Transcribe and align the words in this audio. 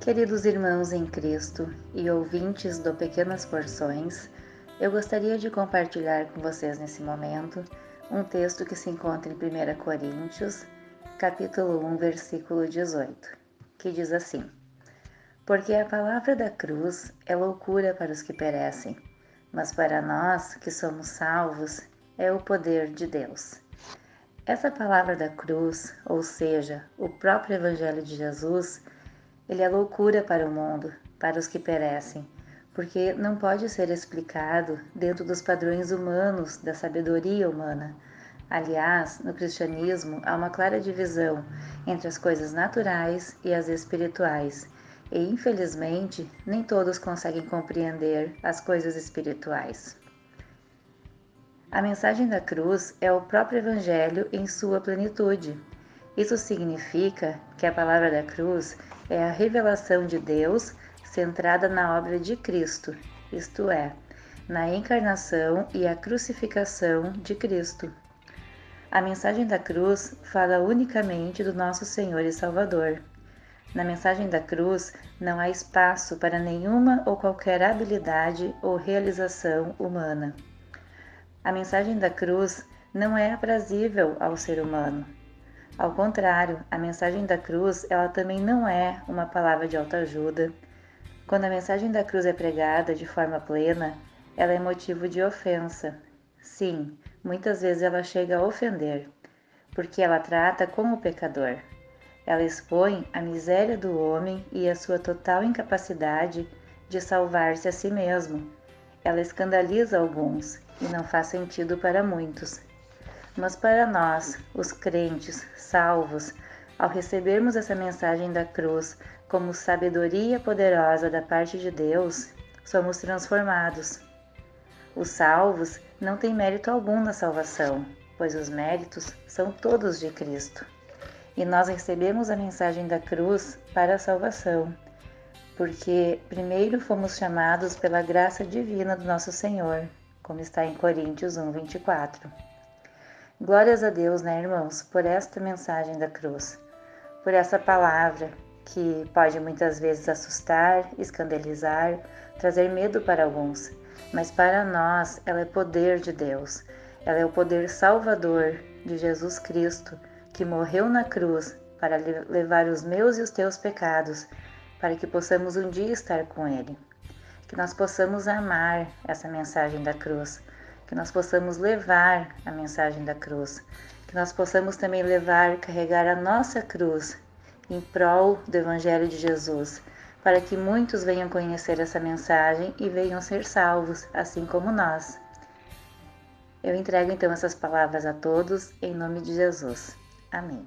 Queridos 0.00 0.46
irmãos 0.46 0.94
em 0.94 1.04
Cristo 1.04 1.68
e 1.94 2.10
ouvintes 2.10 2.78
do 2.78 2.94
Pequenas 2.94 3.44
Porções, 3.44 4.30
eu 4.80 4.90
gostaria 4.90 5.36
de 5.36 5.50
compartilhar 5.50 6.24
com 6.32 6.40
vocês 6.40 6.78
nesse 6.78 7.02
momento 7.02 7.62
um 8.10 8.24
texto 8.24 8.64
que 8.64 8.74
se 8.74 8.88
encontra 8.88 9.30
em 9.30 9.36
1 9.36 9.76
Coríntios, 9.76 10.64
capítulo 11.18 11.84
1, 11.84 11.98
versículo 11.98 12.66
18, 12.66 13.36
que 13.76 13.92
diz 13.92 14.10
assim: 14.10 14.50
Porque 15.44 15.74
a 15.74 15.84
palavra 15.84 16.34
da 16.34 16.48
cruz 16.48 17.12
é 17.26 17.36
loucura 17.36 17.92
para 17.92 18.10
os 18.10 18.22
que 18.22 18.32
perecem, 18.32 18.96
mas 19.52 19.70
para 19.70 20.00
nós 20.00 20.54
que 20.54 20.70
somos 20.70 21.08
salvos 21.08 21.82
é 22.16 22.32
o 22.32 22.38
poder 22.38 22.88
de 22.88 23.06
Deus. 23.06 23.60
Essa 24.46 24.70
palavra 24.70 25.14
da 25.14 25.28
cruz, 25.28 25.94
ou 26.06 26.22
seja, 26.22 26.86
o 26.96 27.10
próprio 27.10 27.56
Evangelho 27.56 28.02
de 28.02 28.16
Jesus, 28.16 28.82
ele 29.50 29.62
é 29.62 29.68
loucura 29.68 30.22
para 30.22 30.46
o 30.46 30.50
mundo, 30.50 30.92
para 31.18 31.36
os 31.36 31.48
que 31.48 31.58
perecem, 31.58 32.24
porque 32.72 33.12
não 33.14 33.34
pode 33.34 33.68
ser 33.68 33.90
explicado 33.90 34.78
dentro 34.94 35.24
dos 35.24 35.42
padrões 35.42 35.90
humanos 35.90 36.58
da 36.58 36.72
sabedoria 36.72 37.50
humana. 37.50 37.96
Aliás, 38.48 39.18
no 39.18 39.34
cristianismo 39.34 40.22
há 40.24 40.36
uma 40.36 40.50
clara 40.50 40.80
divisão 40.80 41.44
entre 41.84 42.06
as 42.06 42.16
coisas 42.16 42.52
naturais 42.52 43.36
e 43.44 43.52
as 43.52 43.68
espirituais, 43.68 44.68
e 45.10 45.18
infelizmente 45.18 46.30
nem 46.46 46.62
todos 46.62 46.96
conseguem 46.96 47.44
compreender 47.44 48.36
as 48.44 48.60
coisas 48.60 48.94
espirituais. 48.94 49.96
A 51.72 51.82
mensagem 51.82 52.28
da 52.28 52.40
cruz 52.40 52.94
é 53.00 53.10
o 53.10 53.22
próprio 53.22 53.58
Evangelho 53.58 54.28
em 54.32 54.46
sua 54.46 54.80
plenitude. 54.80 55.60
Isso 56.16 56.36
significa 56.36 57.38
que 57.56 57.66
a 57.66 57.72
palavra 57.72 58.10
da 58.10 58.22
cruz 58.22 58.76
é 59.08 59.22
a 59.22 59.30
revelação 59.30 60.06
de 60.06 60.18
Deus 60.18 60.74
centrada 61.04 61.68
na 61.68 61.96
obra 61.96 62.18
de 62.18 62.36
Cristo, 62.36 62.96
isto 63.32 63.70
é, 63.70 63.92
na 64.48 64.68
encarnação 64.68 65.68
e 65.72 65.86
a 65.86 65.94
crucificação 65.94 67.12
de 67.12 67.34
Cristo. 67.34 67.92
A 68.90 69.00
mensagem 69.00 69.46
da 69.46 69.58
cruz 69.58 70.16
fala 70.24 70.58
unicamente 70.58 71.44
do 71.44 71.54
nosso 71.54 71.84
Senhor 71.84 72.22
e 72.22 72.32
Salvador. 72.32 73.00
Na 73.72 73.84
mensagem 73.84 74.28
da 74.28 74.40
cruz 74.40 74.92
não 75.20 75.38
há 75.38 75.48
espaço 75.48 76.16
para 76.16 76.40
nenhuma 76.40 77.04
ou 77.06 77.16
qualquer 77.16 77.62
habilidade 77.62 78.52
ou 78.60 78.74
realização 78.74 79.76
humana. 79.78 80.34
A 81.44 81.52
mensagem 81.52 81.98
da 81.98 82.10
cruz 82.10 82.66
não 82.92 83.16
é 83.16 83.32
aprazível 83.32 84.16
ao 84.18 84.36
ser 84.36 84.60
humano. 84.60 85.06
Ao 85.78 85.92
contrário, 85.94 86.60
a 86.70 86.76
mensagem 86.76 87.24
da 87.24 87.38
cruz, 87.38 87.86
ela 87.88 88.08
também 88.08 88.38
não 88.38 88.68
é 88.68 89.02
uma 89.08 89.26
palavra 89.26 89.66
de 89.66 89.76
autoajuda. 89.76 90.52
Quando 91.26 91.44
a 91.44 91.48
mensagem 91.50 91.90
da 91.90 92.04
cruz 92.04 92.26
é 92.26 92.32
pregada 92.32 92.94
de 92.94 93.06
forma 93.06 93.40
plena, 93.40 93.94
ela 94.36 94.52
é 94.52 94.58
motivo 94.58 95.08
de 95.08 95.22
ofensa. 95.22 95.98
Sim, 96.40 96.98
muitas 97.22 97.62
vezes 97.62 97.82
ela 97.82 98.02
chega 98.02 98.38
a 98.38 98.42
ofender, 98.42 99.08
porque 99.74 100.02
ela 100.02 100.18
trata 100.18 100.66
com 100.66 100.92
o 100.92 100.98
pecador. 100.98 101.56
Ela 102.26 102.42
expõe 102.42 103.08
a 103.12 103.20
miséria 103.20 103.76
do 103.76 103.98
homem 103.98 104.44
e 104.52 104.68
a 104.68 104.74
sua 104.74 104.98
total 104.98 105.42
incapacidade 105.42 106.48
de 106.88 107.00
salvar-se 107.00 107.68
a 107.68 107.72
si 107.72 107.90
mesmo. 107.90 108.50
Ela 109.02 109.20
escandaliza 109.20 109.98
alguns 109.98 110.60
e 110.80 110.84
não 110.84 111.04
faz 111.04 111.28
sentido 111.28 111.78
para 111.78 112.02
muitos. 112.02 112.60
Mas 113.40 113.56
para 113.56 113.86
nós, 113.86 114.38
os 114.52 114.70
crentes 114.70 115.46
salvos, 115.56 116.34
ao 116.78 116.90
recebermos 116.90 117.56
essa 117.56 117.74
mensagem 117.74 118.30
da 118.30 118.44
cruz 118.44 118.98
como 119.30 119.54
sabedoria 119.54 120.38
poderosa 120.38 121.08
da 121.08 121.22
parte 121.22 121.58
de 121.58 121.70
Deus, 121.70 122.28
somos 122.66 122.98
transformados. 122.98 123.98
Os 124.94 125.08
salvos 125.08 125.80
não 125.98 126.18
têm 126.18 126.34
mérito 126.34 126.70
algum 126.70 127.02
na 127.02 127.14
salvação, 127.14 127.86
pois 128.18 128.34
os 128.34 128.50
méritos 128.50 129.14
são 129.26 129.50
todos 129.50 129.98
de 129.98 130.10
Cristo. 130.10 130.66
E 131.34 131.42
nós 131.42 131.68
recebemos 131.68 132.28
a 132.28 132.36
mensagem 132.36 132.86
da 132.86 132.98
cruz 132.98 133.58
para 133.72 133.94
a 133.94 133.98
salvação, 133.98 134.76
porque 135.56 136.20
primeiro 136.28 136.78
fomos 136.78 137.16
chamados 137.16 137.74
pela 137.74 138.02
graça 138.02 138.44
divina 138.44 138.94
do 138.94 139.04
nosso 139.04 139.32
Senhor, 139.32 139.88
como 140.22 140.40
está 140.40 140.66
em 140.66 140.74
Coríntios 140.74 141.38
1, 141.38 141.52
24. 141.52 142.49
Glórias 143.42 143.82
a 143.82 143.88
Deus, 143.88 144.20
né, 144.20 144.42
irmãos, 144.42 144.82
por 144.82 145.06
esta 145.06 145.40
mensagem 145.40 145.98
da 145.98 146.10
cruz, 146.10 146.60
por 147.24 147.32
essa 147.32 147.58
palavra 147.58 148.30
que 148.66 149.10
pode 149.14 149.40
muitas 149.40 149.80
vezes 149.80 150.10
assustar, 150.10 150.86
escandalizar, 150.98 151.98
trazer 152.38 152.68
medo 152.68 153.00
para 153.00 153.24
alguns, 153.24 153.70
mas 154.12 154.30
para 154.30 154.62
nós 154.62 155.22
ela 155.24 155.40
é 155.40 155.46
poder 155.46 156.00
de 156.00 156.12
Deus. 156.12 156.62
Ela 157.06 157.20
é 157.20 157.24
o 157.24 157.32
poder 157.32 157.70
salvador 157.70 158.60
de 158.84 158.98
Jesus 158.98 159.38
Cristo, 159.38 159.98
que 160.34 160.44
morreu 160.44 160.86
na 160.90 161.04
cruz 161.04 161.56
para 161.80 161.96
levar 161.96 162.66
os 162.66 162.84
meus 162.84 163.16
e 163.16 163.22
os 163.22 163.30
teus 163.30 163.56
pecados, 163.56 164.28
para 164.78 164.96
que 164.96 165.06
possamos 165.06 165.56
um 165.56 165.70
dia 165.70 165.94
estar 165.94 166.26
com 166.26 166.46
Ele. 166.46 166.78
Que 167.48 167.56
nós 167.56 167.72
possamos 167.72 168.28
amar 168.28 168.86
essa 169.08 169.28
mensagem 169.28 169.82
da 169.82 169.94
cruz, 169.94 170.42
que 170.90 170.94
nós 170.96 171.12
possamos 171.12 171.56
levar 171.56 172.34
a 172.44 172.50
mensagem 172.50 173.04
da 173.04 173.14
cruz, 173.14 173.64
que 174.08 174.14
nós 174.16 174.32
possamos 174.32 174.76
também 174.76 175.04
levar, 175.04 175.56
carregar 175.58 176.04
a 176.08 176.20
nossa 176.20 176.60
cruz 176.60 177.16
em 177.70 177.80
prol 177.80 178.40
do 178.48 178.56
Evangelho 178.56 179.06
de 179.06 179.16
Jesus, 179.16 179.80
para 180.20 180.40
que 180.40 180.56
muitos 180.56 181.04
venham 181.04 181.28
conhecer 181.28 181.78
essa 181.78 182.00
mensagem 182.00 182.74
e 182.76 182.88
venham 182.88 183.20
ser 183.20 183.44
salvos, 183.44 184.08
assim 184.12 184.44
como 184.44 184.72
nós. 184.72 185.16
Eu 186.60 186.74
entrego 186.74 187.12
então 187.12 187.30
essas 187.30 187.54
palavras 187.54 188.04
a 188.04 188.12
todos, 188.12 188.72
em 188.82 188.92
nome 188.92 189.20
de 189.20 189.32
Jesus. 189.32 189.96
Amém. 190.32 190.66